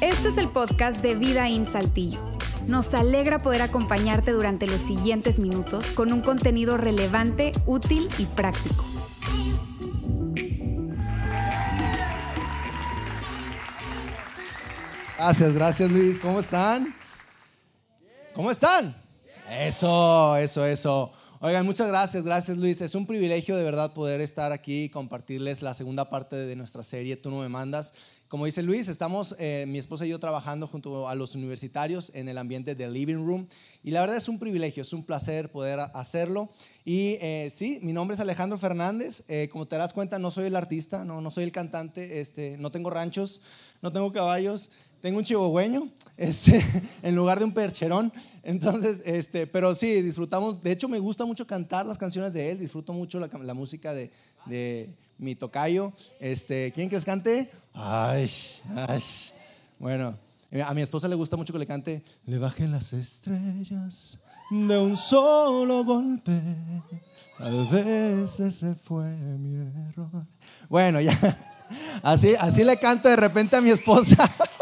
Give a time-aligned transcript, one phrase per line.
[0.00, 2.18] Este es el podcast de Vida en Saltillo.
[2.68, 8.84] Nos alegra poder acompañarte durante los siguientes minutos con un contenido relevante, útil y práctico.
[15.16, 16.20] Gracias, gracias Luis.
[16.20, 16.94] ¿Cómo están?
[18.34, 18.94] ¿Cómo están?
[19.50, 21.12] Eso, eso, eso.
[21.38, 22.80] Oigan, muchas gracias, gracias Luis.
[22.80, 26.82] Es un privilegio de verdad poder estar aquí y compartirles la segunda parte de nuestra
[26.82, 27.92] serie Tú no me mandas.
[28.28, 32.28] Como dice Luis, estamos eh, mi esposa y yo trabajando junto a los universitarios en
[32.28, 33.46] el ambiente del living room
[33.84, 36.48] y la verdad es un privilegio, es un placer poder hacerlo.
[36.86, 39.24] Y eh, sí, mi nombre es Alejandro Fernández.
[39.28, 42.56] Eh, como te das cuenta, no soy el artista, no, no soy el cantante, este,
[42.56, 43.42] no tengo ranchos,
[43.82, 44.70] no tengo caballos.
[45.02, 46.64] Tengo un chihuahueño este,
[47.02, 48.12] en lugar de un percherón.
[48.46, 50.62] Entonces, este, pero sí, disfrutamos.
[50.62, 52.60] De hecho, me gusta mucho cantar las canciones de él.
[52.60, 54.12] Disfruto mucho la, música de,
[54.44, 55.92] de, mi tocayo.
[56.20, 57.50] Este, ¿Quién que les cante?
[57.74, 58.30] Ay,
[58.76, 59.02] ay.
[59.80, 60.16] Bueno,
[60.52, 62.04] eh, a mi esposa le gusta mucho que le cante.
[62.24, 66.40] Le bajen las estrellas de un solo golpe.
[67.40, 69.56] A veces ese fue mi
[69.88, 70.24] error.
[70.68, 71.12] Bueno, ya.
[72.00, 74.30] Así, así le canto de repente a mi esposa.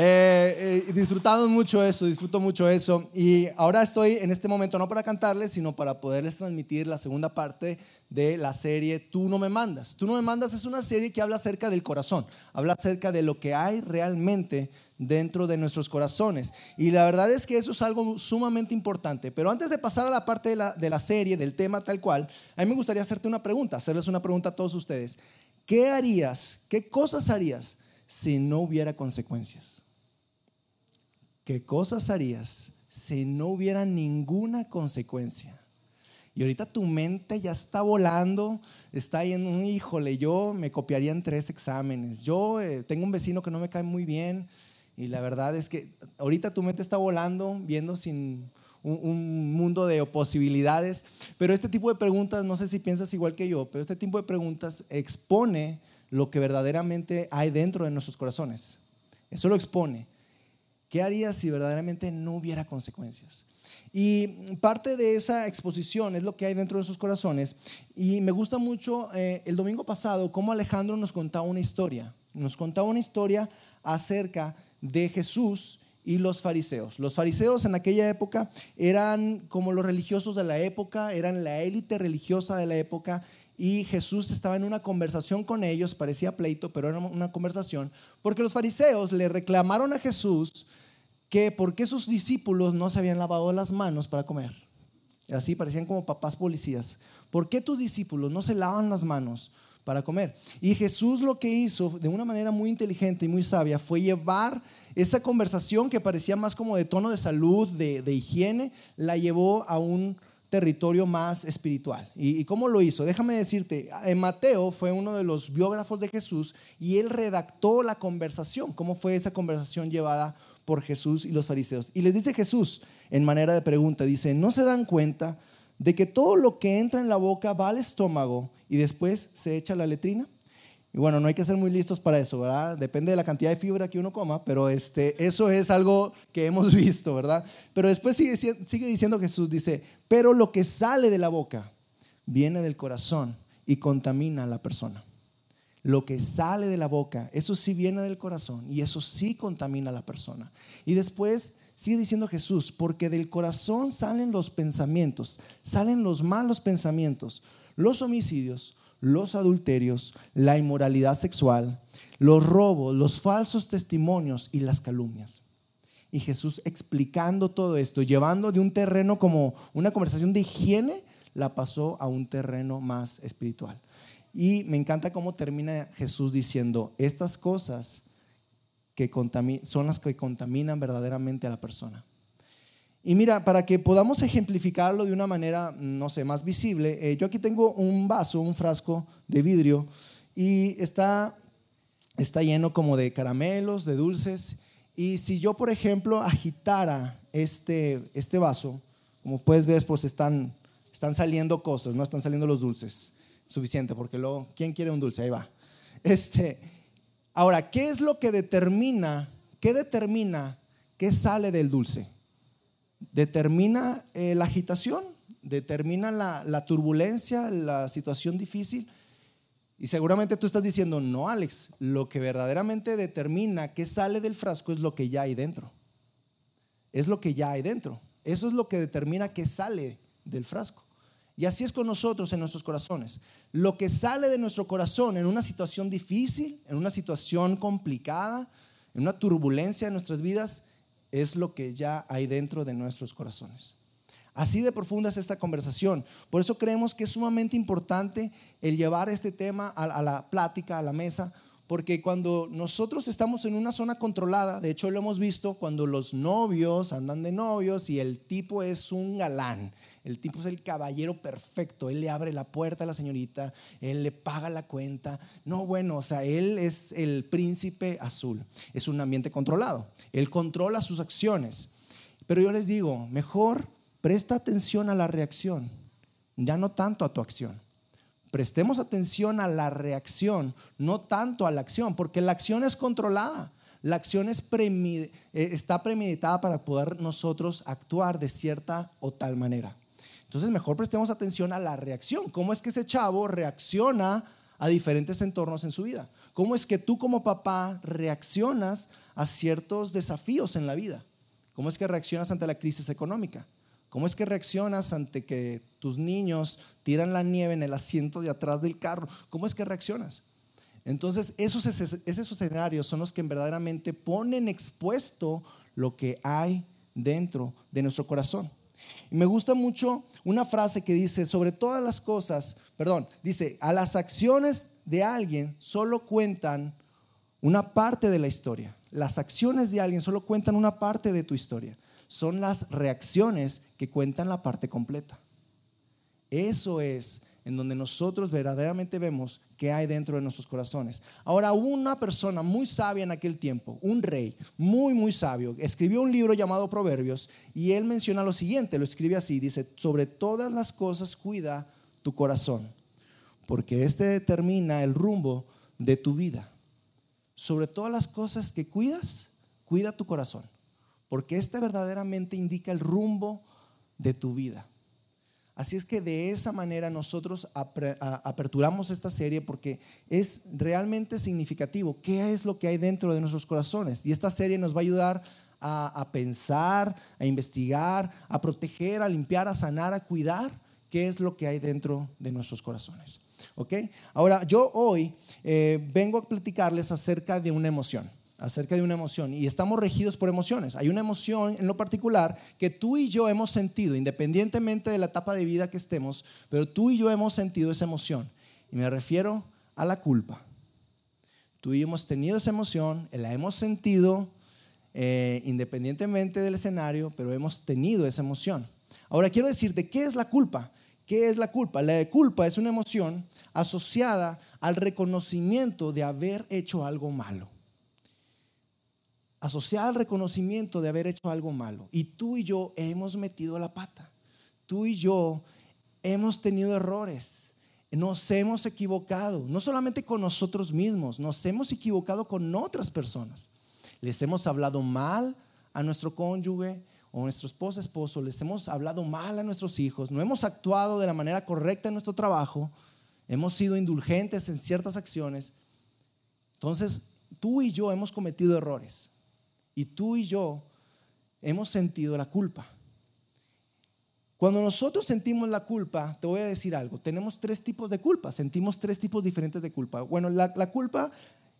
[0.00, 3.10] Eh, eh, disfrutamos mucho eso, disfruto mucho eso.
[3.12, 7.34] Y ahora estoy en este momento no para cantarles, sino para poderles transmitir la segunda
[7.34, 9.96] parte de la serie Tú no me mandas.
[9.96, 13.22] Tú no me mandas es una serie que habla acerca del corazón, habla acerca de
[13.22, 16.52] lo que hay realmente dentro de nuestros corazones.
[16.76, 19.32] Y la verdad es que eso es algo sumamente importante.
[19.32, 22.00] Pero antes de pasar a la parte de la, de la serie, del tema tal
[22.00, 25.18] cual, a mí me gustaría hacerte una pregunta, hacerles una pregunta a todos ustedes.
[25.66, 26.60] ¿Qué harías?
[26.68, 29.87] ¿Qué cosas harías si no hubiera consecuencias?
[31.48, 35.58] ¿Qué cosas harías si no hubiera ninguna consecuencia?
[36.34, 38.60] Y ahorita tu mente ya está volando,
[38.92, 42.20] está ahí en un, híjole, yo me copiaría en tres exámenes.
[42.20, 44.46] Yo eh, tengo un vecino que no me cae muy bien
[44.94, 45.88] y la verdad es que
[46.18, 48.50] ahorita tu mente está volando, viendo sin
[48.82, 51.06] un, un, mundo de posibilidades.
[51.38, 54.18] Pero este tipo de preguntas, no sé si piensas igual que yo, pero este tipo
[54.18, 58.80] de preguntas expone lo que verdaderamente hay dentro de nuestros corazones.
[59.30, 60.17] Eso lo expone.
[60.88, 63.44] ¿Qué harías si verdaderamente no hubiera consecuencias?
[63.92, 67.56] Y parte de esa exposición es lo que hay dentro de sus corazones.
[67.94, 72.14] Y me gusta mucho eh, el domingo pasado cómo Alejandro nos contaba una historia.
[72.32, 73.48] Nos contaba una historia
[73.82, 76.98] acerca de Jesús y los fariseos.
[76.98, 81.98] Los fariseos en aquella época eran como los religiosos de la época, eran la élite
[81.98, 83.24] religiosa de la época
[83.58, 87.90] y Jesús estaba en una conversación con ellos, parecía pleito, pero era una conversación,
[88.22, 90.64] porque los fariseos le reclamaron a Jesús
[91.28, 94.54] que por qué sus discípulos no se habían lavado las manos para comer.
[95.28, 96.98] Así parecían como papás policías.
[97.30, 99.50] ¿Por qué tus discípulos no se lavan las manos
[99.82, 100.36] para comer?
[100.60, 104.62] Y Jesús lo que hizo de una manera muy inteligente y muy sabia fue llevar
[104.94, 109.68] esa conversación que parecía más como de tono de salud, de, de higiene, la llevó
[109.68, 110.16] a un
[110.48, 112.10] territorio más espiritual.
[112.14, 113.04] ¿Y, cómo lo hizo?
[113.04, 117.96] Déjame decirte, en Mateo fue uno de los biógrafos de Jesús y él redactó la
[117.96, 121.90] conversación, cómo fue esa conversación llevada por Jesús y los fariseos.
[121.94, 125.38] Y les dice Jesús en manera de pregunta, dice, ¿no se dan cuenta
[125.78, 129.56] de que todo lo que entra en la boca va al estómago y después se
[129.56, 130.28] echa la letrina?
[130.92, 132.78] Y bueno, no hay que ser muy listos para eso, ¿verdad?
[132.78, 136.46] Depende de la cantidad de fibra que uno coma, pero este, eso es algo que
[136.46, 137.44] hemos visto, ¿verdad?
[137.74, 141.70] Pero después sigue, sigue diciendo Jesús, dice, pero lo que sale de la boca
[142.24, 145.04] viene del corazón y contamina a la persona.
[145.82, 149.90] Lo que sale de la boca, eso sí viene del corazón y eso sí contamina
[149.90, 150.50] a la persona.
[150.84, 157.42] Y después sigue diciendo Jesús, porque del corazón salen los pensamientos, salen los malos pensamientos,
[157.76, 161.80] los homicidios, los adulterios, la inmoralidad sexual,
[162.18, 165.42] los robos, los falsos testimonios y las calumnias.
[166.10, 171.04] Y Jesús explicando todo esto, llevando de un terreno como una conversación de higiene,
[171.34, 173.80] la pasó a un terreno más espiritual.
[174.32, 178.04] Y me encanta cómo termina Jesús diciendo, estas cosas
[178.94, 179.10] que
[179.62, 182.04] son las que contaminan verdaderamente a la persona.
[183.02, 187.26] Y mira, para que podamos ejemplificarlo de una manera, no sé, más visible, eh, yo
[187.26, 189.86] aquí tengo un vaso, un frasco de vidrio
[190.34, 191.36] y está,
[192.16, 194.56] está lleno como de caramelos, de dulces.
[194.96, 198.82] Y si yo, por ejemplo, agitara este, este vaso,
[199.22, 200.52] como puedes ver, pues están,
[200.92, 203.14] están saliendo cosas, no están saliendo los dulces.
[203.46, 205.22] Suficiente, porque luego, ¿quién quiere un dulce?
[205.22, 205.48] Ahí va.
[206.02, 206.58] Este,
[207.32, 209.30] ahora, ¿qué es lo que determina,
[209.60, 210.58] qué determina
[210.96, 212.06] qué sale del dulce?
[213.00, 215.04] Determina eh, la agitación,
[215.42, 218.88] determina la, turbulencia, la situación difícil.
[219.78, 224.72] Y seguramente tú estás diciendo, no, Alex, lo que verdaderamente determina qué sale del frasco
[224.72, 225.72] es lo que ya hay dentro.
[226.92, 228.00] Es lo que ya hay dentro.
[228.24, 230.84] Eso es lo que determina qué sale del frasco.
[231.36, 233.20] Y así es con nosotros en nuestros corazones.
[233.52, 238.50] Lo que sale de nuestro corazón en una situación difícil, en una situación complicada,
[238.92, 240.64] en una turbulencia en nuestras vidas,
[241.12, 243.74] es lo que ya hay dentro de nuestros corazones.
[244.38, 246.04] Así de profunda es esta conversación.
[246.30, 248.30] Por eso creemos que es sumamente importante
[248.62, 251.32] el llevar este tema a, la plática, a la mesa,
[251.66, 256.14] porque cuando nosotros estamos en una zona controlada, de hecho lo hemos visto cuando los
[256.14, 259.74] novios andan de novios y el tipo es un galán,
[260.08, 264.02] el tipo es el caballero perfecto, él le abre la puerta a la señorita, él
[264.02, 268.44] le paga la cuenta, no bueno, o sea, él es el príncipe azul,
[268.74, 271.68] es un ambiente controlado, él controla sus acciones,
[272.26, 273.68] pero yo les digo, mejor
[274.00, 275.70] Presta atención a la reacción,
[276.36, 277.60] ya no tanto a tu acción.
[278.30, 283.52] Prestemos atención a la reacción, no tanto a la acción, porque la acción es controlada.
[283.82, 289.76] La acción eh, está premeditada para poder nosotros actuar de cierta o tal manera.
[290.28, 292.28] Entonces mejor prestemos atención a la reacción.
[292.28, 294.24] ¿Cómo es que ese chavo reacciona
[294.58, 296.10] a diferentes entornos en su vida?
[296.34, 301.02] ¿Cómo es que tú como papá reaccionas a ciertos desafíos en la vida?
[301.54, 303.46] ¿Cómo es que reaccionas ante la crisis económica?
[303.88, 308.28] ¿Cómo es que reaccionas ante que tus niños tiran la nieve en el asiento de
[308.28, 309.08] atrás del carro?
[309.30, 310.24] ¿Cómo es que reaccionas?
[310.84, 315.42] Entonces, esos, esos, escenarios son los que verdaderamente ponen expuesto
[315.74, 318.50] lo que hay dentro de nuestro corazón.
[319.10, 323.72] Y me gusta mucho una frase que dice, sobre todas las cosas, perdón, dice, a
[323.72, 326.74] las acciones de alguien solo cuentan
[327.40, 328.76] una parte de la historia.
[328.90, 331.76] Las acciones de alguien solo cuentan una parte de tu historia
[332.08, 335.20] son las reacciones que cuentan la parte completa.
[336.30, 341.02] Eso es en donde nosotros verdaderamente vemos qué hay dentro de nuestros corazones.
[341.24, 346.10] Ahora, una persona muy sabia en aquel tiempo, un rey muy, muy sabio, escribió un
[346.10, 350.72] libro llamado Proverbios y él menciona lo siguiente, lo escribe así, dice, sobre todas las
[350.72, 351.70] cosas cuida
[352.02, 352.72] tu corazón,
[353.46, 355.46] porque este determina el rumbo
[355.76, 356.50] de tu vida.
[357.34, 359.30] Sobre todas las cosas que cuidas,
[359.66, 360.42] cuida tu corazón
[361.08, 363.42] porque este verdaderamente indica el rumbo
[363.96, 364.66] de tu vida.
[365.58, 372.32] Así es que de esa manera nosotros aperturamos esta serie porque es realmente significativo qué
[372.32, 374.06] es lo que hay dentro de nuestros corazones.
[374.06, 375.22] Y esta serie nos va a ayudar
[375.60, 380.48] a, pensar, a investigar, a proteger, a limpiar, a sanar, a cuidar
[380.90, 383.20] qué es lo que hay dentro de nuestros corazones.
[383.56, 383.72] ¿Ok?
[384.14, 385.12] Ahora, yo hoy
[385.42, 388.08] eh, vengo a platicarles acerca de una emoción
[388.38, 390.76] acerca de una emoción y estamos regidos por emociones.
[390.76, 395.06] Hay una emoción en lo particular que tú y yo hemos sentido, independientemente de la
[395.06, 398.30] etapa de vida que estemos, pero tú y yo hemos sentido esa emoción.
[398.70, 399.44] Y me refiero
[399.74, 400.44] a la culpa.
[401.60, 404.28] Tú y yo hemos tenido esa emoción, la hemos sentido
[404.94, 408.68] eh, independientemente del escenario, pero hemos tenido esa emoción.
[409.08, 410.70] Ahora quiero decirte, ¿qué es la culpa?
[411.06, 411.82] ¿Qué es la culpa?
[411.82, 417.48] La culpa es una emoción asociada al reconocimiento de haber hecho algo malo
[419.40, 421.88] asociada al reconocimiento de haber hecho algo malo.
[421.92, 424.10] Y tú y yo hemos metido la pata.
[424.66, 425.42] Tú y yo
[426.02, 427.54] hemos tenido errores.
[427.90, 433.48] Nos hemos equivocado, no solamente con nosotros mismos, nos hemos equivocado con otras personas.
[434.02, 435.36] Les hemos hablado mal
[435.72, 440.10] a nuestro cónyuge o a nuestro esposo, esposo, les hemos hablado mal a nuestros hijos,
[440.10, 442.70] no hemos actuado de la manera correcta en nuestro trabajo,
[443.26, 445.54] hemos sido indulgentes en ciertas acciones.
[446.54, 447.02] Entonces,
[447.40, 449.10] tú y yo hemos cometido errores.
[449.78, 450.64] Y tú y yo
[451.40, 452.66] hemos sentido la culpa.
[454.36, 458.32] Cuando nosotros sentimos la culpa, te voy a decir algo, tenemos tres tipos de culpa,
[458.32, 460.02] sentimos tres tipos diferentes de culpa.
[460.02, 461.12] Bueno, la, culpa,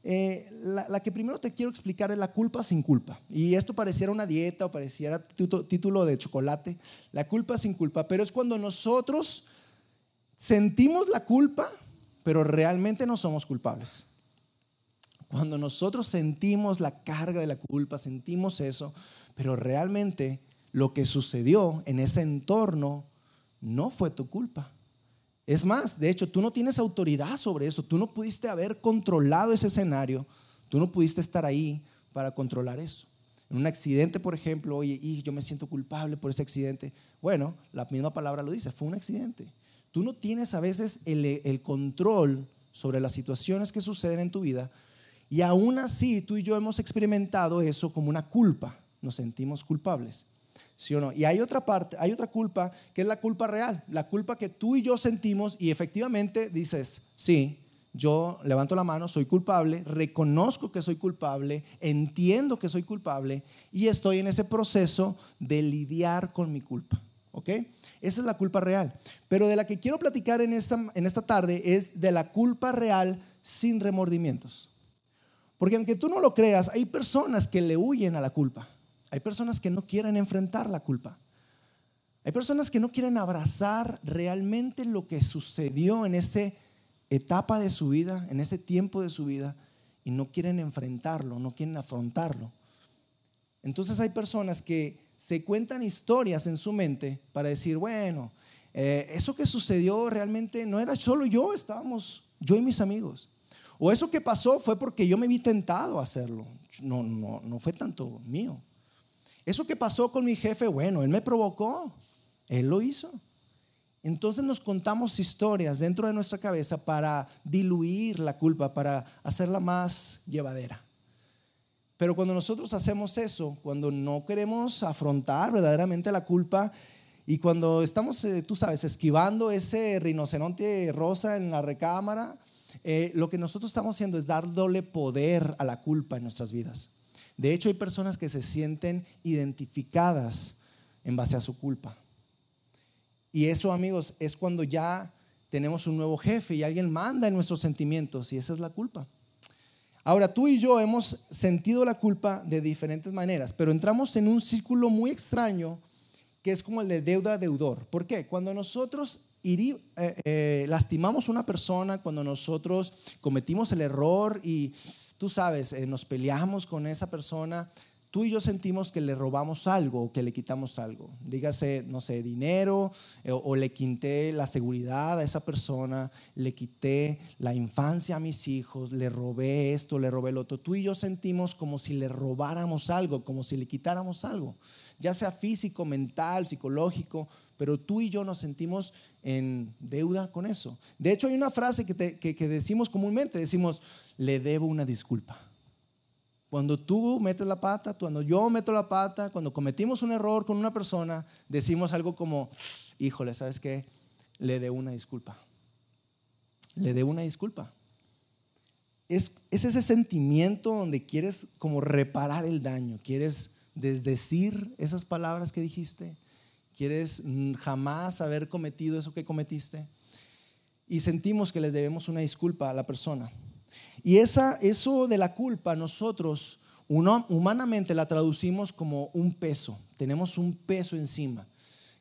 [0.03, 3.21] eh, la, que primero te quiero explicar es la culpa sin culpa.
[3.31, 6.77] Y esto pareciera una dieta o pareciera título de chocolate,
[7.13, 9.45] la culpa sin culpa, pero es cuando nosotros
[10.35, 11.69] sentimos la culpa,
[12.25, 14.09] pero realmente no somos culpables.
[15.29, 18.95] Cuando nosotros sentimos la carga de la culpa, sentimos eso,
[19.35, 20.41] pero realmente
[20.73, 23.05] lo que sucedió en ese entorno
[23.61, 24.73] no fue tu culpa.
[25.47, 29.53] Es más, de hecho, tú no tienes autoridad sobre eso, tú no pudiste haber controlado
[29.53, 30.27] ese escenario,
[30.69, 31.83] tú no pudiste estar ahí
[32.13, 33.07] para controlar eso.
[33.51, 36.93] En un accidente, por ejemplo, oye, y yo me siento culpable por ese accidente.
[37.23, 39.51] Bueno, la misma palabra lo dice, fue un accidente.
[39.91, 44.43] Tú no tienes a veces el, el control sobre las situaciones que suceden en tu
[44.43, 44.71] vida,
[45.31, 50.27] y aún así tú y yo hemos experimentado eso como una culpa, nos sentimos culpables.
[50.77, 51.13] ¿Sí o no?
[51.13, 54.49] Y hay otra parte, hay otra culpa que es la culpa real, la culpa que
[54.49, 57.59] tú y yo sentimos y efectivamente dices, sí,
[57.93, 63.43] yo levanto la mano, soy culpable, reconozco que soy culpable, entiendo que soy culpable
[63.73, 67.03] y estoy en ese proceso de lidiar con mi culpa.
[67.33, 67.49] ¿Ok?
[68.01, 68.95] Esa es la culpa real.
[69.29, 72.73] Pero de la que quiero platicar en esta, en esta tarde es de la culpa
[72.73, 74.71] real sin remordimientos.
[75.59, 78.69] Porque aunque tú no lo creas, hay personas que le huyen a la culpa.
[79.11, 81.19] Hay personas que no quieren enfrentar la culpa.
[82.25, 86.53] Hay personas que no quieren abrazar realmente lo que sucedió en esa
[87.11, 89.57] etapa de su vida, en ese tiempo de su vida,
[90.05, 92.53] y no quieren enfrentarlo, no quieren afrontarlo.
[93.63, 98.31] Entonces hay personas que se cuentan historias en su mente para decir, bueno,
[98.73, 103.29] eh, eso que sucedió realmente no era solo yo, estábamos yo y mis amigos.
[103.79, 106.47] O eso que pasó fue porque yo me vi tentado a hacerlo.
[106.83, 108.61] No, no, no fue tanto mío.
[109.47, 111.95] Eso que pasó con mi jefe, bueno, él me provocó.
[112.49, 113.11] Él lo hizo.
[114.03, 120.23] Entonces nos contamos historias dentro de nuestra cabeza para diluir la culpa, para hacerla más
[120.27, 120.85] llevadera.
[121.97, 126.73] Pero cuando nosotros hacemos eso, cuando no queremos afrontar verdaderamente la culpa
[127.31, 132.39] y cuando estamos, eh, tú sabes, esquivando ese rinoceronte rosa en la recámara,
[132.85, 136.89] eh, lo que nosotros estamos haciendo es darle poder a la culpa en nuestras vidas.
[137.37, 140.57] De hecho, hay personas que se sienten identificadas
[141.05, 141.99] en base a su culpa.
[143.31, 145.13] Y eso, amigos, es cuando ya
[145.51, 149.07] tenemos un nuevo jefe y alguien manda en nuestros sentimientos y esa es la culpa.
[150.03, 154.41] Ahora, tú y yo hemos sentido la culpa de diferentes maneras, pero entramos en un
[154.41, 155.79] círculo muy extraño
[156.43, 157.87] que es como el de deuda-deudor.
[157.87, 158.27] ¿Por qué?
[158.27, 159.77] Cuando nosotros eh,
[160.25, 164.75] eh, lastimamos a una persona, cuando nosotros cometimos el error y
[165.17, 167.71] tú sabes, eh, nos peleamos con esa persona,
[168.11, 171.11] tú y yo sentimos que le robamos algo que le quitamos algo.
[171.21, 172.91] Dígase, no sé, dinero
[173.25, 178.49] eh, o, le quité la seguridad a esa persona, le quité la infancia a mis
[178.49, 180.59] hijos, le robé esto, le robé lo otro.
[180.59, 184.57] Tú y yo sentimos como si le robáramos algo, como si le quitáramos algo,
[184.99, 190.79] ya sea físico, mental, psicológico, pero tú y yo nos sentimos en deuda con eso.
[190.99, 193.83] De hecho, hay una frase que, que decimos comúnmente, decimos,
[194.17, 195.48] le debo una disculpa.
[196.51, 200.57] Cuando tú metes la pata, cuando yo meto la pata, cuando cometimos un error con
[200.57, 202.51] una persona, decimos algo como,
[202.99, 203.85] híjole, ¿sabes qué?
[204.39, 205.39] Le dé una disculpa.
[206.75, 207.75] Le dé una disculpa.
[209.09, 215.61] Es, es ese sentimiento donde quieres como reparar el daño, quieres desdecir esas palabras que
[215.61, 216.17] dijiste,
[216.77, 217.23] quieres
[217.59, 219.87] jamás haber cometido eso que cometiste
[220.89, 223.31] y sentimos que les debemos una disculpa a la persona.
[224.03, 229.79] Y esa, eso de la culpa nosotros humanamente la traducimos como un peso.
[229.97, 231.47] Tenemos un peso encima.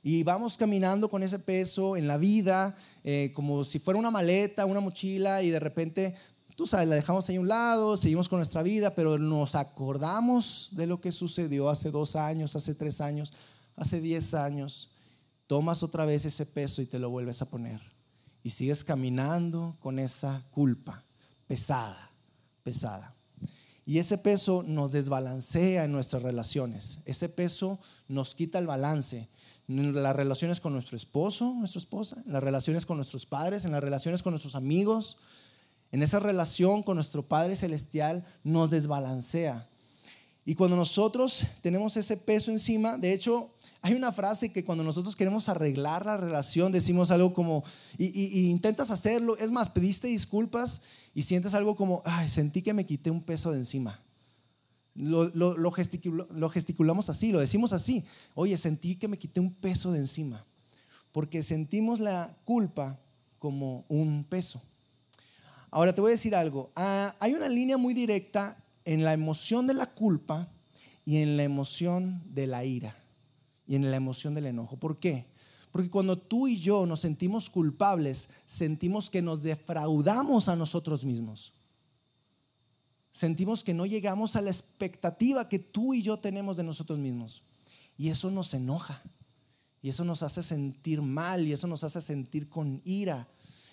[0.04, 4.66] Y vamos caminando con ese peso en la vida, eh, como si fuera una maleta,
[4.66, 6.16] una mochila, y de repente,
[6.56, 10.70] tú sabes, la dejamos ahí a un lado, seguimos con nuestra vida, pero nos acordamos
[10.72, 13.34] de lo que sucedió hace dos años, hace tres años,
[13.76, 14.92] hace diez años.
[15.48, 17.82] Tomas otra vez ese peso y te lo vuelves a poner.
[18.44, 21.07] Y sigues caminando con esa culpa
[21.48, 22.12] pesada,
[22.64, 23.16] pesada.
[23.86, 27.00] Y ese peso nos desbalancea en nuestras relaciones.
[27.06, 29.30] Ese peso nos quita el balance
[29.70, 33.72] en las relaciones con nuestro esposo, nuestra esposa, en las relaciones con nuestros padres, en
[33.72, 35.18] las relaciones con nuestros amigos.
[35.92, 39.70] En esa relación con nuestro Padre Celestial nos desbalancea.
[40.46, 45.16] Y cuando nosotros tenemos ese peso encima, de hecho, hay una frase que cuando nosotros
[45.16, 47.64] queremos arreglar la relación decimos algo como,
[47.98, 50.82] y, intentas hacerlo, es más, pediste disculpas
[51.14, 54.02] y sientes algo como, sentí que me quité un peso de encima.
[54.96, 58.04] Lo, lo, gesticulamos así, lo decimos así,
[58.34, 60.44] oye, sentí que me quité un peso de encima,
[61.12, 63.00] porque sentimos la culpa
[63.38, 64.62] como un peso.
[65.70, 69.68] Ahora te voy a decir algo, ah, hay una línea muy directa en la emoción
[69.68, 70.50] de la culpa
[71.06, 73.07] y en la emoción de la ira
[73.68, 74.78] y en la emoción del enojo.
[74.78, 75.26] ¿Por qué?
[75.72, 81.54] Porque cuando tú y yo nos sentimos culpables, sentimos que nos defraudamos a nosotros mismos.
[83.12, 87.44] Sentimos que no llegamos a la expectativa que tú y yo tenemos de nosotros mismos.
[87.98, 89.02] Y eso nos enoja.
[89.82, 93.28] Y eso nos hace sentir mal y eso nos hace sentir con ira.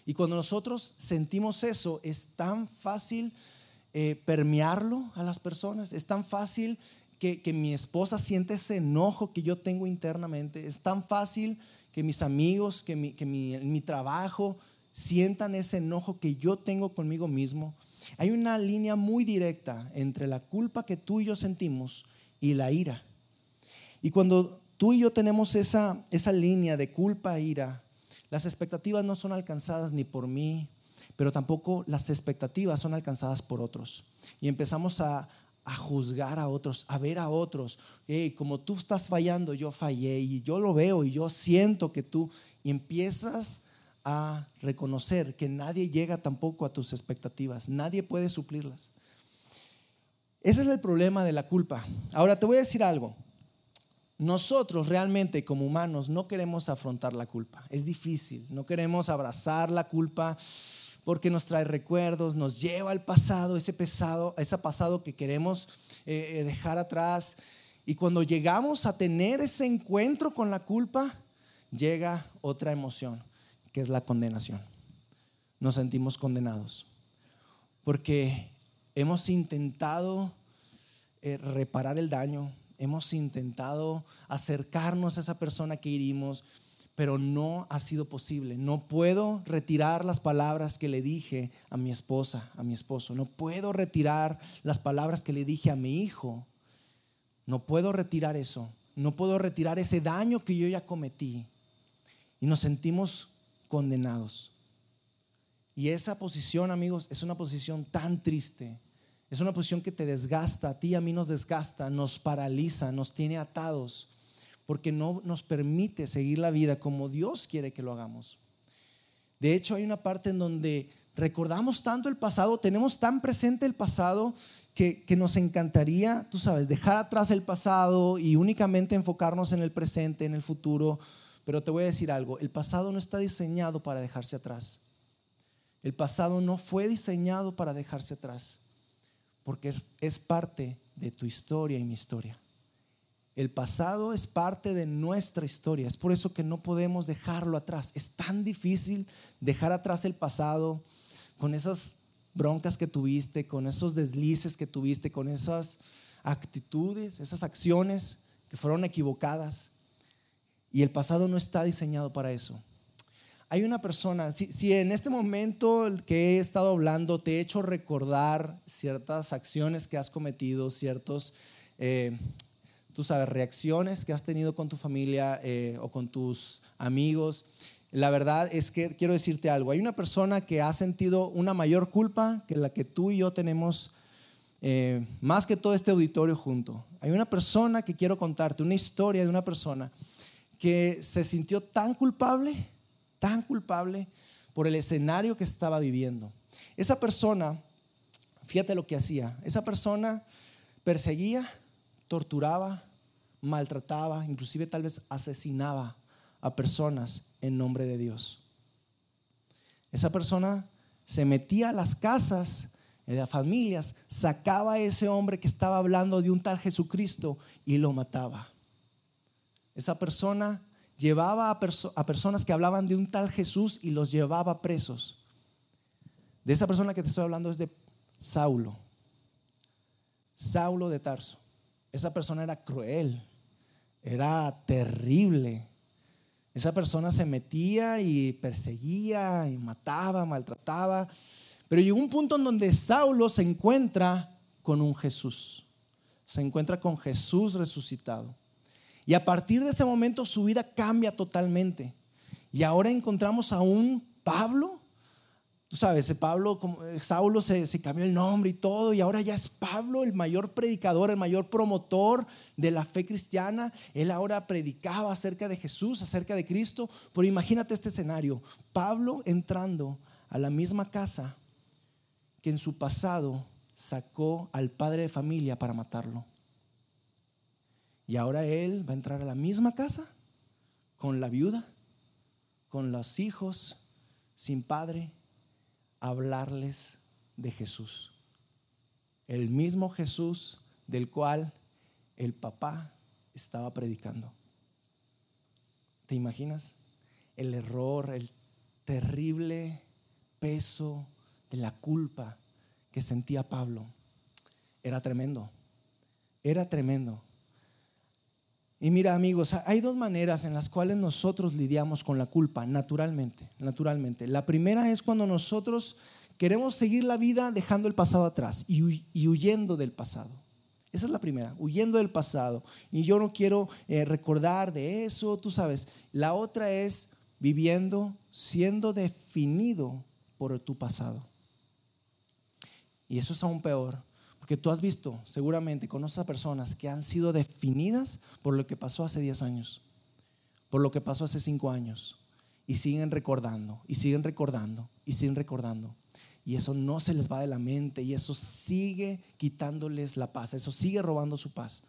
[0.07, 3.33] Y cuando nosotros sentimos eso, es tan fácil
[3.93, 6.79] eh, permearlo a las personas, es tan fácil
[7.43, 10.67] que, mi esposa siente ese enojo que yo tengo internamente.
[10.67, 11.59] Es tan fácil
[11.93, 14.59] que mis amigos, que, mi, que mi, mi trabajo
[14.93, 17.75] sientan ese enojo que yo tengo conmigo mismo.
[18.19, 22.05] Hay una línea muy directa entre la culpa que tú y yo sentimos
[22.41, 23.03] y la ira.
[24.03, 27.83] Y cuando tú y yo tenemos esa, esa línea de culpa e ira,
[28.31, 30.69] las expectativas no son alcanzadas ni por mí,
[31.17, 34.05] pero tampoco las expectativas son alcanzadas por otros.
[34.41, 35.29] Y empezamos a,
[35.77, 37.79] juzgar a otros, a ver a otros.
[38.37, 42.31] como tú estás fallando, yo fallé y yo lo veo y yo siento que tú.
[42.63, 43.63] Empiezas
[44.05, 48.91] a reconocer que nadie llega tampoco a tus expectativas, nadie puede suplirlas.
[50.43, 51.87] Ese es el problema de la culpa.
[52.13, 53.17] Ahora te voy a decir algo.
[54.19, 57.65] Nosotros realmente como humanos no queremos afrontar la culpa.
[57.71, 58.47] Es difícil.
[58.51, 60.37] No queremos abrazar la culpa
[61.05, 65.69] porque nos trae recuerdos, nos lleva al pasado, ese pesado, ese pasado que queremos
[66.07, 67.37] eh, eh, dejar atrás.
[67.87, 71.13] Y cuando llegamos a tener ese encuentro con la culpa,
[71.71, 73.23] llega otra emoción,
[73.73, 74.61] que es la condenación.
[75.61, 76.87] Nos sentimos condenados
[77.85, 78.51] porque
[78.95, 80.33] hemos intentado
[81.23, 86.45] eh, reparar el daño, hemos intentado acercarnos a esa persona que herimos,
[86.95, 88.57] pero no ha sido posible.
[88.57, 93.15] No puedo retirar las palabras que le dije a mi esposa, a mi esposo.
[93.15, 96.47] No puedo retirar las palabras que le dije a mi hijo.
[97.47, 98.71] No puedo retirar eso.
[98.97, 101.47] No puedo retirar ese daño que yo ya cometí.
[102.41, 103.29] Y nos sentimos
[103.69, 104.53] condenados.
[105.75, 108.79] Y esa posición, amigos, es una posición tan triste
[109.35, 112.93] es una posición que te desgasta, a ti y a mí nos desgasta, nos paraliza,
[112.93, 114.09] nos tiene atados,
[114.67, 118.39] porque no nos permite seguir la vida como Dios quiere que lo hagamos.
[119.41, 123.75] De hecho, hay una parte en donde recordamos tanto el pasado, tenemos tan presente el
[123.75, 124.35] pasado
[124.75, 129.71] que, que, nos encantaría, tú sabes, dejar atrás el pasado y únicamente enfocarnos en el
[129.71, 130.99] presente, en el futuro.
[131.45, 134.81] Pero te voy a decir algo, el pasado no está diseñado para dejarse atrás.
[135.83, 138.61] El pasado no fue diseñado para dejarse atrás
[139.45, 142.41] porque es parte de tu historia y mi historia.
[143.37, 145.87] El pasado es parte de nuestra historia.
[145.87, 147.93] Es por eso que no podemos dejarlo atrás.
[147.95, 149.07] Es tan difícil
[149.41, 150.85] dejar atrás el pasado
[151.37, 151.97] con esas
[152.33, 155.79] broncas que tuviste, con esos deslices que tuviste, con esas
[156.23, 159.73] actitudes, esas acciones que fueron equivocadas.
[160.71, 162.63] Y el pasado no está diseñado para eso
[163.55, 168.61] hay una persona, si, en este momento que he estado hablando te he hecho recordar
[168.67, 171.35] ciertas acciones que has cometido, ciertos,
[171.79, 172.19] eh,
[173.03, 177.47] sabes, reacciones que has tenido con tu familia eh, o con tus amigos,
[177.91, 181.91] la verdad es que quiero decirte algo, hay una persona que ha sentido una mayor
[181.91, 183.91] culpa que la que tú y yo tenemos,
[184.61, 186.85] eh, más que todo este auditorio junto.
[187.01, 189.91] Hay una persona que quiero contarte, una historia de una persona
[190.59, 192.69] que se sintió tan culpable
[193.25, 194.07] tan culpable
[194.53, 196.31] por el escenario que estaba viviendo.
[196.77, 197.59] Esa persona,
[198.45, 200.23] fíjate lo que hacía, esa persona
[200.85, 201.51] perseguía,
[202.09, 202.85] torturaba,
[203.41, 205.97] maltrataba, inclusive tal vez asesinaba
[206.41, 208.43] a personas en nombre de Dios.
[209.93, 210.69] Esa persona
[211.05, 212.71] se metía a las casas
[213.07, 217.79] de las familias, sacaba a ese hombre que estaba hablando de un tal Jesucristo y
[217.79, 218.49] lo mataba.
[219.75, 220.63] Esa persona
[220.97, 221.61] llevaba a,
[222.07, 225.25] personas que hablaban de un tal Jesús y los llevaba presos.
[226.45, 227.75] De esa persona que te estoy hablando es de
[228.19, 228.79] Saulo.
[230.35, 231.39] Saulo de Tarso.
[231.95, 233.23] Esa persona era cruel,
[234.03, 235.65] era terrible.
[236.53, 241.07] Esa persona se metía y perseguía y mataba, maltrataba.
[241.69, 245.67] Pero llegó un punto en donde Saulo se encuentra con un Jesús.
[246.27, 248.35] Se encuentra con Jesús resucitado.
[249.07, 251.95] Y a partir de ese momento su vida cambia totalmente.
[252.51, 254.81] Y ahora encontramos a un Pablo.
[255.75, 259.35] Tú sabes, Pablo, eh, Saulo se, se, cambió el nombre y todo, y ahora ya
[259.35, 262.25] es Pablo el mayor predicador, el mayor promotor
[262.57, 263.73] de la fe cristiana.
[263.93, 266.89] Él ahora predicaba acerca de Jesús, acerca de Cristo.
[267.13, 268.41] Pero imagínate este escenario,
[268.73, 271.37] Pablo entrando a la misma casa
[272.41, 276.25] que en su pasado sacó al padre de familia para matarlo.
[278.07, 280.07] Y ahora él va a entrar a la misma casa
[280.99, 281.67] con la viuda,
[282.69, 283.89] con los hijos,
[284.37, 285.11] sin padre,
[286.05, 286.99] hablarles
[287.39, 288.13] de Jesús.
[289.27, 291.55] El mismo Jesús del cual
[292.19, 292.95] el papá
[293.33, 294.31] estaba predicando.
[296.05, 296.77] ¿Te imaginas?
[297.39, 298.31] El error, el
[298.85, 299.83] terrible
[300.41, 301.09] peso
[301.51, 302.37] de la culpa
[302.91, 303.87] que sentía Pablo.
[304.83, 305.51] Era tremendo.
[306.43, 307.25] Era tremendo.
[308.85, 313.49] Y mira amigos, hay dos maneras en las cuales nosotros lidiamos con la culpa, naturalmente,
[313.59, 314.29] naturalmente.
[314.29, 315.97] La primera es cuando nosotros
[316.37, 318.83] queremos seguir la vida dejando el pasado atrás y,
[319.27, 320.29] huyendo del pasado.
[320.93, 322.63] Esa es la primera, huyendo del pasado.
[322.93, 325.89] Y yo no quiero eh, recordar de eso, tú sabes.
[326.13, 330.05] La otra es viviendo, siendo definido
[330.37, 331.27] por tu pasado.
[333.09, 334.05] Y eso es aún peor,
[334.45, 338.77] porque tú has visto, seguramente, conoces a personas que han sido definidas por lo que
[338.77, 339.81] pasó hace 10 años,
[340.69, 342.19] por lo que pasó hace 5 años,
[342.67, 345.97] y siguen recordando, y siguen recordando, y siguen recordando.
[346.45, 350.53] Y eso no se les va de la mente, y eso sigue quitándoles la paz,
[350.53, 351.83] eso sigue robando su paz,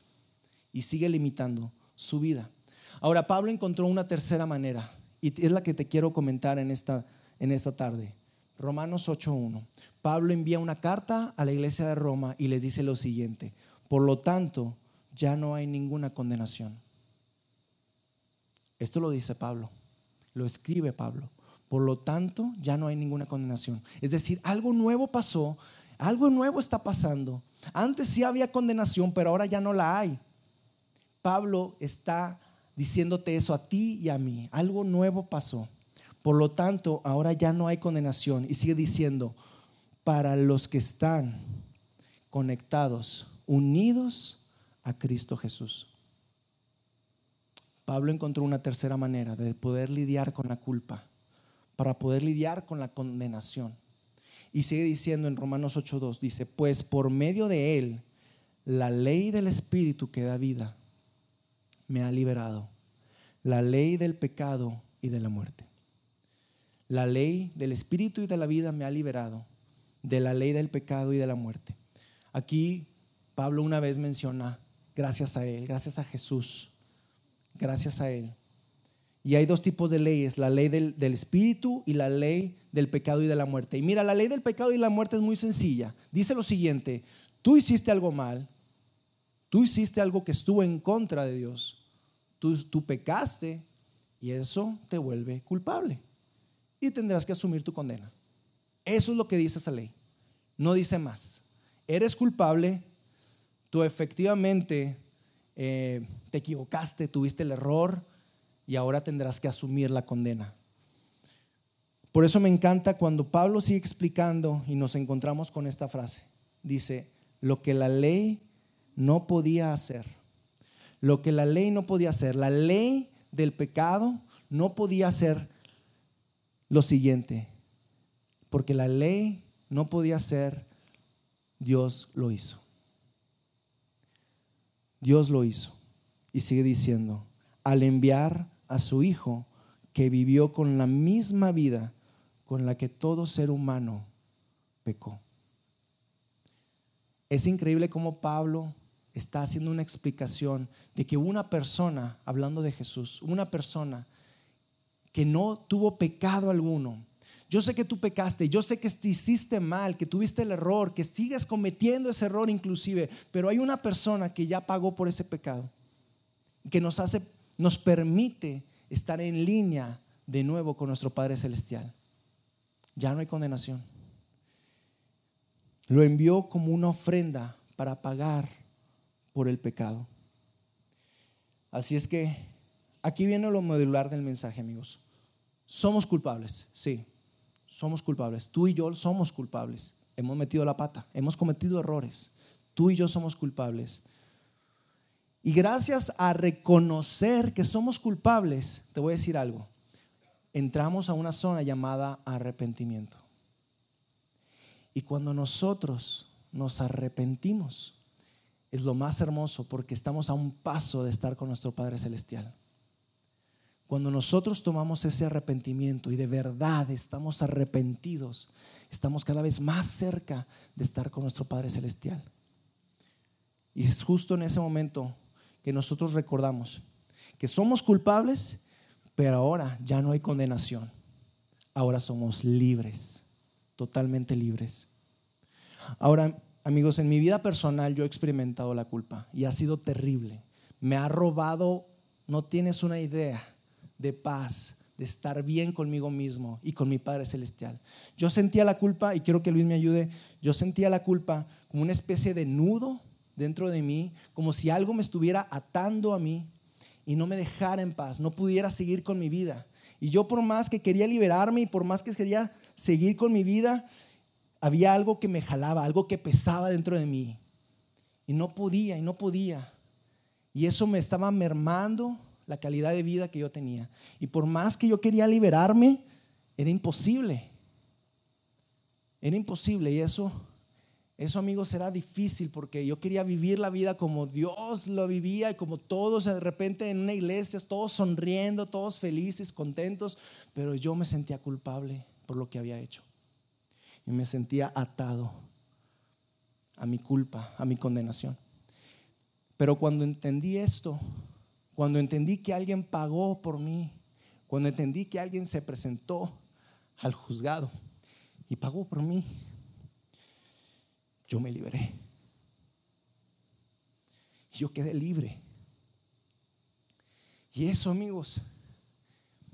[0.71, 2.49] y sigue limitando su vida.
[3.01, 7.05] Ahora, Pablo encontró una tercera manera, y es la que te quiero comentar en esta,
[7.37, 8.15] en esta tarde.
[8.57, 9.65] Romanos 8.1.
[10.01, 13.53] Pablo envía una carta a la iglesia de Roma y les dice lo siguiente,
[13.87, 14.75] por lo tanto,
[15.13, 16.79] ya no hay ninguna condenación.
[18.79, 19.69] Esto lo dice Pablo,
[20.33, 21.29] lo escribe Pablo.
[21.69, 23.81] Por lo tanto, ya no hay ninguna condenación.
[24.01, 25.57] Es decir, algo nuevo pasó,
[25.97, 27.41] algo nuevo está pasando.
[27.73, 30.19] Antes sí había condenación, pero ahora ya no la hay.
[31.21, 32.39] Pablo está
[32.75, 34.47] diciéndote eso a ti y a mí.
[34.51, 35.67] Algo nuevo pasó.
[36.25, 38.47] Por lo tanto, ahora ya no hay condenación.
[38.49, 39.35] Y sigue diciendo,
[40.03, 41.39] para los que están
[42.31, 44.39] conectados, unidos
[44.81, 45.85] a Cristo Jesús.
[47.85, 51.03] Pablo encontró una tercera manera de poder lidiar con la culpa,
[51.75, 53.75] para poder lidiar con la condenación.
[54.51, 58.01] Y sigue diciendo en Romanos 8.2, dice, pues por medio de él,
[58.65, 60.75] la ley del Espíritu que da vida
[61.87, 62.67] me ha liberado,
[63.43, 65.74] la ley del pecado y de la muerte.
[66.87, 69.45] La ley del espíritu y de la vida me ha liberado
[70.09, 71.75] de la ley del pecado y de la muerte.
[72.31, 72.87] Aquí
[73.33, 74.59] Pablo una vez menciona,
[74.95, 76.71] gracias a Él, gracias a Jesús,
[77.55, 78.33] gracias a Él.
[79.23, 82.89] Y hay dos tipos de leyes, la ley del, del, espíritu y la ley del
[82.89, 83.77] pecado y de la muerte.
[83.77, 85.95] Y mira, la ley del pecado y la muerte es muy sencilla.
[86.11, 87.03] Dice lo siguiente,
[87.41, 88.47] tú hiciste algo mal,
[89.49, 91.79] tú hiciste algo que estuvo en contra de Dios,
[92.37, 93.65] tú, tú pecaste
[94.21, 95.99] y eso te vuelve culpable
[96.87, 98.11] y tendrás que asumir tu condena.
[98.83, 99.91] Eso es lo que dice esa ley.
[100.57, 101.43] No dice más.
[101.87, 102.83] Eres culpable,
[103.69, 104.97] tú efectivamente
[105.55, 108.03] eh, te equivocaste, tuviste el error
[108.67, 110.53] y ahora tendrás que asumir la condena.
[112.11, 116.23] Por eso me encanta cuando Pablo sigue explicando y nos encontramos con esta frase.
[116.63, 118.41] Dice, lo que la ley
[118.95, 120.05] no podía hacer.
[121.01, 122.35] Lo que la ley no podía hacer.
[122.35, 125.49] La ley del pecado no podía hacer
[126.69, 127.47] lo siguiente,
[128.49, 130.65] porque la ley no podía ser,
[131.59, 132.61] Dios lo hizo.
[134.99, 135.75] Dios lo hizo.
[136.33, 137.25] Y sigue diciendo,
[137.63, 139.47] al enviar a su Hijo,
[139.93, 141.93] que vivió con la misma vida
[142.45, 144.05] con la que todo ser humano
[144.83, 145.21] pecó.
[147.29, 148.75] Es increíble cómo Pablo
[149.13, 154.05] está haciendo una explicación de que una persona, hablando de Jesús, una persona
[155.15, 157.01] que no tuvo pecado alguno.
[157.49, 161.05] Yo sé que tú pecaste, yo sé que hiciste mal, que tuviste el error, que
[161.05, 165.71] sigues cometiendo ese error inclusive, pero hay una persona que ya pagó por ese pecado,
[166.69, 167.21] que nos hace,
[167.57, 171.95] nos permite estar en línea de nuevo con nuestro Padre Celestial.
[172.93, 173.81] Ya no hay condenación.
[175.87, 178.49] Lo envió como una ofrenda para pagar
[179.31, 180.09] por el pecado.
[181.71, 182.35] Así es que
[183.01, 184.99] aquí viene lo modular del mensaje, amigos.
[185.65, 187.05] Somos culpables, sí,
[187.65, 188.49] somos culpables.
[188.49, 189.95] Tú y yo somos culpables.
[190.15, 192.31] Hemos metido la pata, hemos cometido errores.
[192.73, 194.03] Tú y yo somos culpables.
[195.43, 199.67] Y gracias a reconocer que somos culpables, te voy a decir algo,
[200.53, 203.17] entramos a una zona llamada arrepentimiento.
[204.93, 207.95] Y cuando nosotros nos arrepentimos,
[208.71, 212.55] es lo más hermoso porque estamos a un paso de estar con nuestro Padre Celestial.
[213.87, 218.49] Cuando nosotros tomamos ese arrepentimiento y de verdad estamos arrepentidos,
[218.89, 222.23] estamos cada vez más cerca de estar con nuestro Padre Celestial.
[223.75, 225.15] Y es justo en ese momento
[225.61, 226.81] que nosotros recordamos
[227.37, 228.59] que somos culpables,
[229.13, 230.91] pero ahora ya no hay condenación.
[231.73, 233.23] Ahora somos libres,
[233.75, 234.87] totalmente libres.
[235.99, 240.43] Ahora, amigos, en mi vida personal yo he experimentado la culpa y ha sido terrible.
[240.79, 241.87] Me ha robado,
[242.27, 243.54] no tienes una idea
[243.97, 247.79] de paz, de estar bien conmigo mismo y con mi Padre Celestial.
[248.17, 250.09] Yo sentía la culpa, y quiero que Luis me ayude,
[250.41, 253.01] yo sentía la culpa como una especie de nudo
[253.35, 256.47] dentro de mí, como si algo me estuviera atando a mí
[257.05, 259.67] y no me dejara en paz, no pudiera seguir con mi vida.
[259.99, 263.43] Y yo por más que quería liberarme y por más que quería seguir con mi
[263.43, 263.89] vida,
[264.61, 267.37] había algo que me jalaba, algo que pesaba dentro de mí.
[268.27, 269.73] Y no podía, y no podía.
[270.53, 273.89] Y eso me estaba mermando la calidad de vida que yo tenía.
[274.19, 276.03] Y por más que yo quería liberarme,
[276.57, 277.49] era imposible.
[279.21, 280.31] Era imposible y eso,
[281.17, 285.55] eso amigos era difícil porque yo quería vivir la vida como Dios lo vivía y
[285.55, 290.17] como todos de repente en una iglesia, todos sonriendo, todos felices, contentos,
[290.53, 293.01] pero yo me sentía culpable por lo que había hecho
[294.05, 295.31] y me sentía atado
[296.77, 298.37] a mi culpa, a mi condenación.
[299.57, 300.99] Pero cuando entendí esto,
[301.75, 303.91] cuando entendí que alguien pagó por mí,
[304.47, 306.41] cuando entendí que alguien se presentó
[306.97, 307.69] al juzgado
[308.47, 309.25] y pagó por mí,
[311.27, 311.93] yo me liberé.
[314.53, 315.41] Yo quedé libre.
[317.51, 318.41] Y eso, amigos,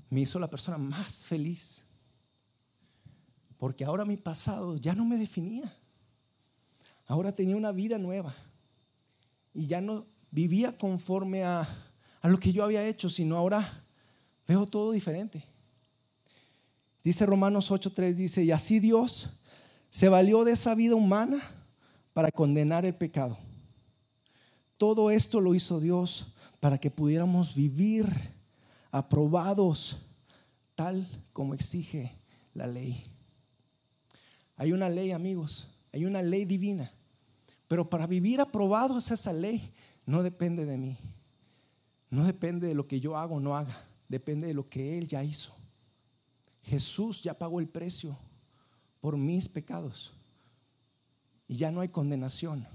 [0.08, 1.84] me hizo la persona más feliz.
[3.58, 5.76] Porque ahora mi pasado ya no me definía.
[7.06, 8.32] Ahora tenía una vida nueva.
[9.52, 11.66] Y ya no vivía conforme a,
[12.22, 13.84] a lo que yo había hecho, sino ahora
[14.46, 15.44] veo todo diferente.
[17.04, 19.30] Dice Romanos 8:3, dice, y así Dios
[19.90, 21.42] se valió de esa vida humana
[22.14, 23.36] para condenar el pecado.
[24.78, 26.28] Todo esto lo hizo Dios
[26.60, 28.06] para que pudiéramos vivir
[28.92, 29.98] aprobados
[30.74, 32.16] tal como exige
[32.54, 33.02] la ley.
[34.56, 36.92] Hay una ley, amigos, hay una ley divina,
[37.66, 39.72] pero para vivir aprobados esa ley
[40.06, 40.98] no depende de mí,
[42.12, 43.74] no depende de lo que yo hago o no haga,
[44.06, 45.54] depende de lo que Él ya hizo.
[46.62, 48.18] Jesús ya pagó el precio
[49.00, 50.12] por mis pecados
[51.48, 52.68] y ya no hay condenación.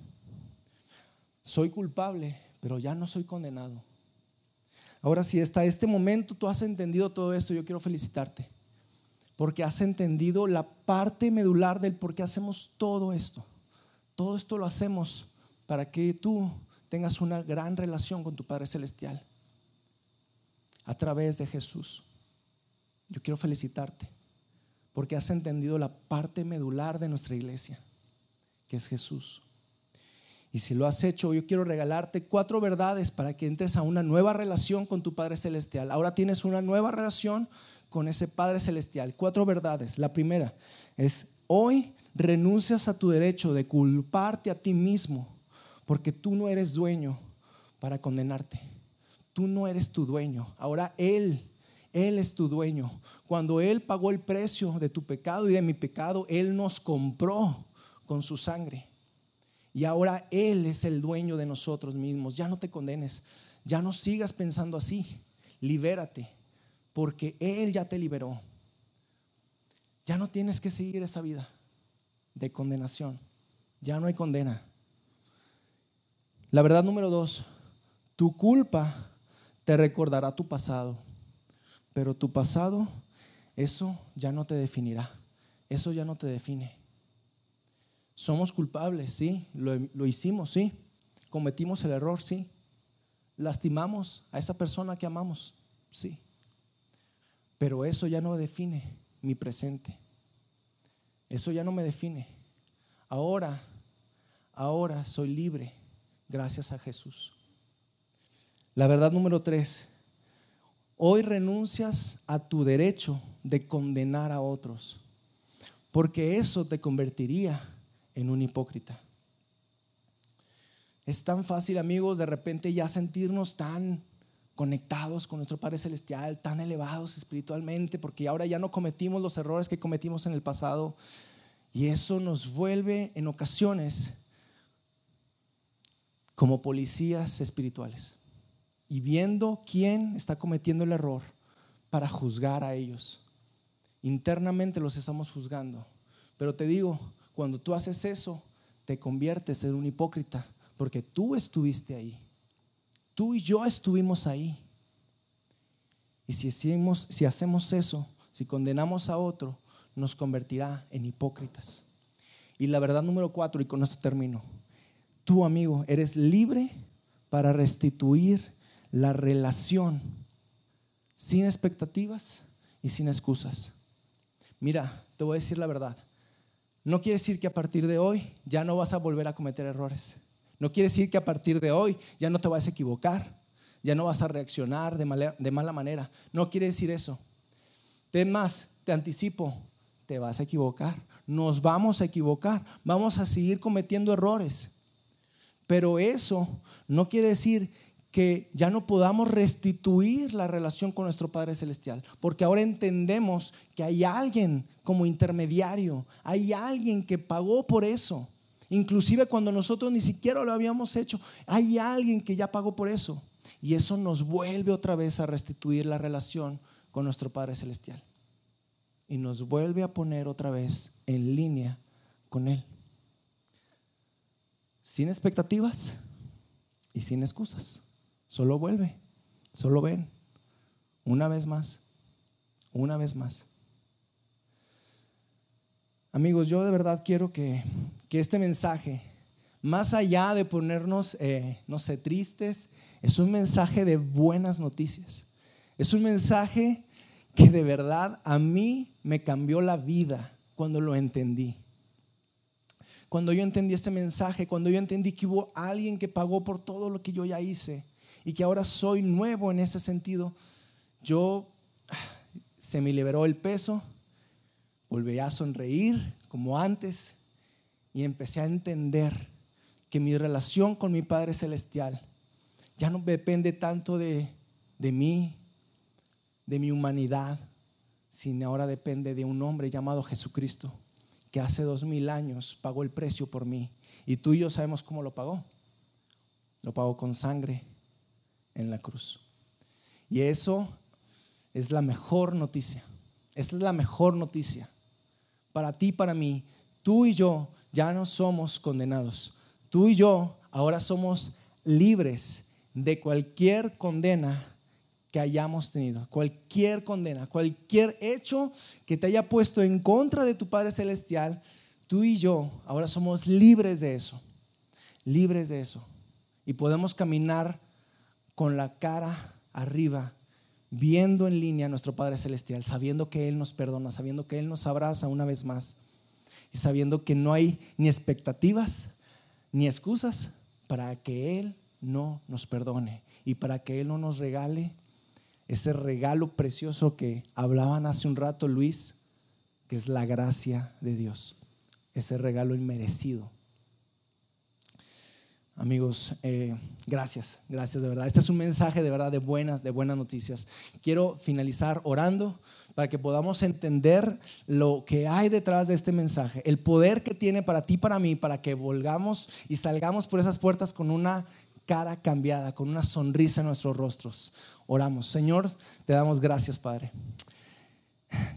[1.44, 3.84] Soy culpable, pero ya no soy condenado.
[5.04, 8.50] Ahora, si hasta este momento tú has entendido todo esto, yo quiero felicitarte,
[9.36, 13.46] porque has entendido la parte medular del por qué hacemos todo esto.
[14.16, 15.28] Todo esto lo hacemos
[15.68, 16.52] para que tú
[16.90, 19.27] tengas una gran relación con tu Padre Celestial
[20.88, 22.04] a través de Jesús.
[23.10, 24.10] Yo quiero felicitarte
[24.94, 27.80] porque has entendido la parte medular de nuestra iglesia,
[28.68, 29.44] que es Jesús.
[30.52, 34.02] Y si lo has hecho, yo quiero regalarte cuatro verdades para que entres a una
[34.02, 35.92] nueva relación con tu Padre Celestial.
[35.92, 37.48] Ahora tienes una nueva relación
[37.90, 39.14] con ese Padre Celestial.
[39.16, 40.00] Cuatro verdades.
[40.00, 40.56] La primera
[40.96, 45.28] es, hoy renuncias a tu derecho de culparte a ti mismo,
[45.86, 47.20] porque tú no eres dueño
[47.80, 48.77] para condenarte.
[49.38, 50.56] Tú no eres tu dueño.
[50.58, 51.48] Ahora Él
[51.94, 53.02] él es tu dueño.
[53.26, 57.66] Cuando Él pagó el precio de tu pecado y de mi pecado, Él nos compró
[58.06, 58.88] con su sangre.
[59.74, 62.36] Y ahora Él es el dueño de nosotros mismos.
[62.36, 63.24] Ya no te condenes.
[63.66, 65.22] Ya no sigas pensando así.
[65.60, 66.30] Libérate.
[66.94, 68.42] Porque Él ya te liberó.
[70.06, 71.50] Ya no tienes que seguir esa vida
[72.34, 73.20] de condenación.
[73.82, 74.64] Ya no hay condena.
[76.52, 77.46] La verdad número dos,
[78.16, 79.17] tu culpa
[79.68, 80.98] te recordará tu pasado.
[81.92, 82.88] Pero tu pasado,
[83.58, 85.12] eso ya no te definirá.
[85.68, 86.74] Eso ya no te define.
[88.16, 89.46] Somos culpables, sí.
[89.54, 90.72] Lo, hicimos, sí.
[91.30, 92.50] Cometimos el error, sí.
[93.36, 95.54] Lastimamos a esa persona que amamos,
[95.90, 96.18] sí.
[97.58, 100.00] Pero eso ya no define mi presente.
[101.28, 102.26] Eso ya no me define.
[103.10, 103.62] Ahora,
[104.54, 105.74] ahora soy libre
[106.30, 107.37] gracias a Jesús.
[108.78, 109.88] La verdad número tres,
[110.98, 115.00] Hoy renuncias a tu derecho de condenar a otros,
[115.92, 117.60] porque eso te convertiría
[118.14, 119.00] en un hipócrita.
[121.08, 124.04] Es tan fácil, amigos, de repente ya sentirnos tan
[124.54, 129.68] conectados con nuestro Padre Celestial, tan elevados espiritualmente, porque ahora ya no cometimos los errores
[129.68, 130.96] que cometimos en el pasado.
[131.74, 134.14] Y eso nos vuelve en ocasiones
[136.36, 138.18] como policías espirituales
[138.90, 141.22] y viendo quién está cometiendo el error
[141.90, 143.22] para juzgar a ellos.
[144.02, 145.86] Internamente los estamos juzgando.
[146.38, 147.00] Pero te digo,
[147.34, 148.44] cuando tú haces eso,
[148.86, 150.48] te conviertes en un hipócrita,
[150.78, 152.18] porque tú estuviste ahí.
[153.14, 154.58] Tú y yo estuvimos ahí.
[156.28, 159.60] Y si hacemos, si hacemos eso, si condenamos a otro,
[159.96, 161.84] nos convertirá en hipócritas.
[162.58, 164.44] Y la verdad número cuatro, y con esto termino,
[165.24, 166.72] tú amigo, eres libre
[167.30, 168.57] para restituir
[168.92, 170.02] la relación
[171.16, 172.44] sin expectativas
[172.82, 173.74] y sin excusas.
[174.60, 175.98] Mira, te voy a decir la verdad.
[176.84, 179.66] No quiere decir que a partir de hoy ya no vas a volver a cometer
[179.66, 180.18] errores.
[180.60, 183.42] No quiere decir que a partir de hoy ya no te vas a equivocar,
[183.84, 186.10] ya no vas a reaccionar de mala, de mala manera.
[186.32, 187.20] No quiere decir eso.
[188.10, 189.56] Ten más, te anticipo,
[190.06, 191.04] te vas a equivocar.
[191.28, 192.64] Nos vamos a equivocar.
[192.84, 194.72] Vamos a seguir cometiendo errores.
[195.68, 196.48] Pero eso
[196.88, 197.70] no quiere decir
[198.18, 203.84] que ya no podamos restituir la relación con nuestro Padre Celestial, porque ahora entendemos que
[203.84, 208.28] hay alguien como intermediario, hay alguien que pagó por eso.
[208.72, 213.22] Inclusive cuando nosotros ni siquiera lo habíamos hecho, hay alguien que ya pagó por eso.
[213.62, 218.04] Y eso nos vuelve otra vez a restituir la relación con nuestro Padre Celestial.
[219.08, 221.78] Y nos vuelve a poner otra vez en línea
[222.30, 222.66] con Él.
[224.82, 225.98] Sin expectativas
[226.94, 227.84] y sin excusas.
[228.28, 228.96] Solo vuelve,
[229.54, 230.10] solo ven.
[231.06, 231.82] Una vez más,
[232.74, 233.46] una vez más.
[236.12, 237.64] Amigos, yo de verdad quiero que,
[238.10, 239.02] este mensaje,
[239.62, 242.70] más allá de ponernos, eh, no sé, tristes,
[243.02, 245.28] es un mensaje de buenas noticias.
[245.78, 246.84] Es un mensaje
[247.36, 251.56] que de verdad a mí me cambió la vida cuando lo entendí.
[253.08, 256.90] Cuando yo entendí este mensaje, cuando yo entendí que hubo alguien que pagó por todo
[256.90, 257.86] lo que yo ya hice
[258.28, 260.34] y que ahora soy nuevo en ese sentido,
[261.02, 261.48] yo
[262.58, 263.82] se me liberó el peso,
[264.90, 267.16] volví a sonreír como antes
[267.94, 269.30] y empecé a entender
[269.90, 272.02] que mi relación con mi Padre Celestial
[272.76, 274.30] ya no depende tanto de,
[274.78, 275.38] de mí,
[276.46, 277.40] de mi humanidad,
[278.10, 280.74] sino ahora depende de un hombre llamado Jesucristo,
[281.32, 283.72] que hace dos mil años pagó el precio por mí.
[284.06, 285.46] Y tú y yo sabemos cómo lo pagó.
[286.62, 287.64] Lo pagó con sangre
[288.58, 289.22] en la cruz.
[290.10, 290.68] Y eso
[291.54, 292.84] es la mejor noticia.
[293.36, 294.70] Esa es la mejor noticia.
[295.54, 296.44] Para ti, para mí,
[296.82, 299.36] tú y yo ya no somos condenados.
[299.70, 304.56] Tú y yo ahora somos libres de cualquier condena
[305.12, 308.52] que hayamos tenido, cualquier condena, cualquier hecho
[308.86, 311.42] que te haya puesto en contra de tu Padre Celestial,
[311.88, 314.22] tú y yo ahora somos libres de eso,
[315.06, 315.86] libres de eso.
[316.46, 317.60] Y podemos caminar
[318.38, 320.14] con la cara arriba,
[320.70, 324.48] viendo en línea a nuestro Padre Celestial, sabiendo que Él nos perdona, sabiendo que Él
[324.48, 325.78] nos abraza una vez más
[326.54, 328.92] y sabiendo que no hay ni expectativas
[329.52, 330.34] ni excusas
[330.68, 334.72] para que Él no nos perdone y para que Él no nos regale
[335.48, 338.98] ese regalo precioso que hablaban hace un rato Luis,
[339.68, 341.40] que es la gracia de Dios,
[341.96, 343.32] ese regalo inmerecido.
[345.60, 348.06] Amigos, eh, gracias, gracias de verdad.
[348.06, 350.46] Este es un mensaje de verdad de buenas, de buenas noticias.
[350.84, 352.40] Quiero finalizar orando
[352.76, 357.42] para que podamos entender lo que hay detrás de este mensaje, el poder que tiene
[357.42, 361.26] para ti, para mí, para que volgamos y salgamos por esas puertas con una
[361.66, 364.34] cara cambiada, con una sonrisa en nuestros rostros.
[364.68, 365.08] Oramos.
[365.08, 365.50] Señor,
[365.86, 366.92] te damos gracias, Padre.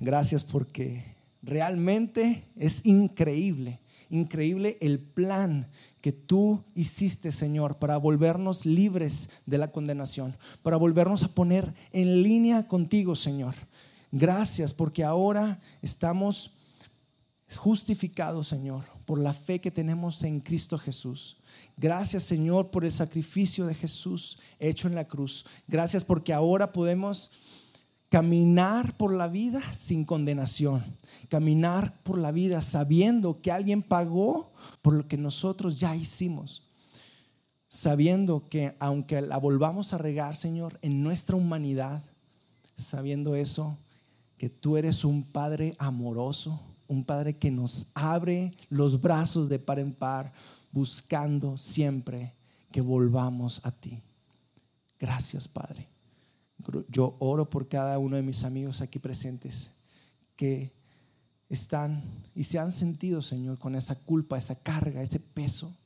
[0.00, 1.04] Gracias porque
[1.42, 3.78] realmente es increíble,
[4.11, 5.68] increíble el plan
[6.01, 12.23] que tú hiciste, Señor, para volvernos libres de la condenación, para volvernos a poner en
[12.23, 13.55] línea contigo, Señor.
[14.12, 16.53] Gracias porque ahora estamos
[17.57, 21.38] justificados, Señor, por la fe que tenemos en Cristo Jesús.
[21.77, 25.46] Gracias Señor por el sacrificio de Jesús hecho en la cruz.
[25.66, 27.31] Gracias porque ahora podemos
[28.11, 30.85] caminar por la vida sin condenación.
[31.29, 36.68] Caminar por la vida sabiendo que alguien pagó por lo que nosotros ya hicimos.
[37.68, 42.03] Sabiendo que aunque la volvamos a regar, Señor, en nuestra humanidad,
[42.77, 43.79] sabiendo eso,
[44.37, 49.79] que tú eres un Padre amoroso, un Padre que nos abre los brazos de par
[49.79, 50.33] en par,
[50.73, 52.35] buscando siempre
[52.73, 54.03] que volvamos a ti.
[54.99, 55.89] Gracias, Padre.
[56.88, 59.70] Yo oro por cada uno de mis amigos aquí presentes
[60.37, 60.73] que
[61.49, 62.03] están
[62.35, 65.77] y se han sentido, Señor, con esa culpa, esa carga, ese peso.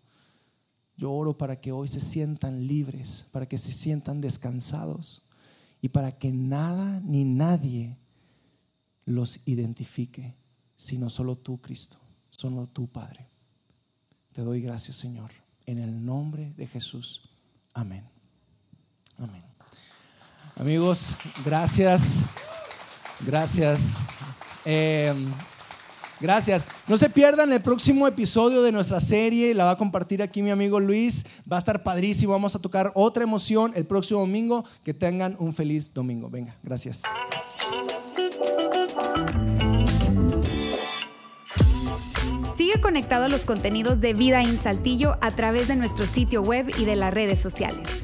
[0.96, 5.22] Yo oro para que hoy se sientan libres, para que se sientan descansados
[5.80, 7.98] y para que nada ni nadie
[9.04, 10.34] los identifique,
[10.76, 11.98] sino solo tú, Cristo,
[12.30, 13.26] solo tú, Padre.
[14.32, 15.30] Te doy gracias, Señor,
[15.66, 17.30] en el nombre de Jesús.
[17.72, 18.04] Amén.
[19.18, 19.53] Amén.
[20.56, 22.20] Amigos, gracias.
[23.26, 24.04] Gracias.
[24.64, 25.26] Em,
[26.20, 26.66] gracias.
[26.86, 29.54] No se pierdan el próximo episodio de nuestra serie.
[29.54, 31.26] La va a compartir aquí mi amigo Luis.
[31.50, 32.32] Va a estar padrísimo.
[32.32, 34.64] Vamos a tocar otra emoción el próximo domingo.
[34.84, 36.30] Que tengan un feliz domingo.
[36.30, 37.02] Venga, gracias.
[42.84, 46.84] conectado a los contenidos de Vida en Saltillo a través de nuestro sitio web y
[46.84, 48.03] de las redes sociales.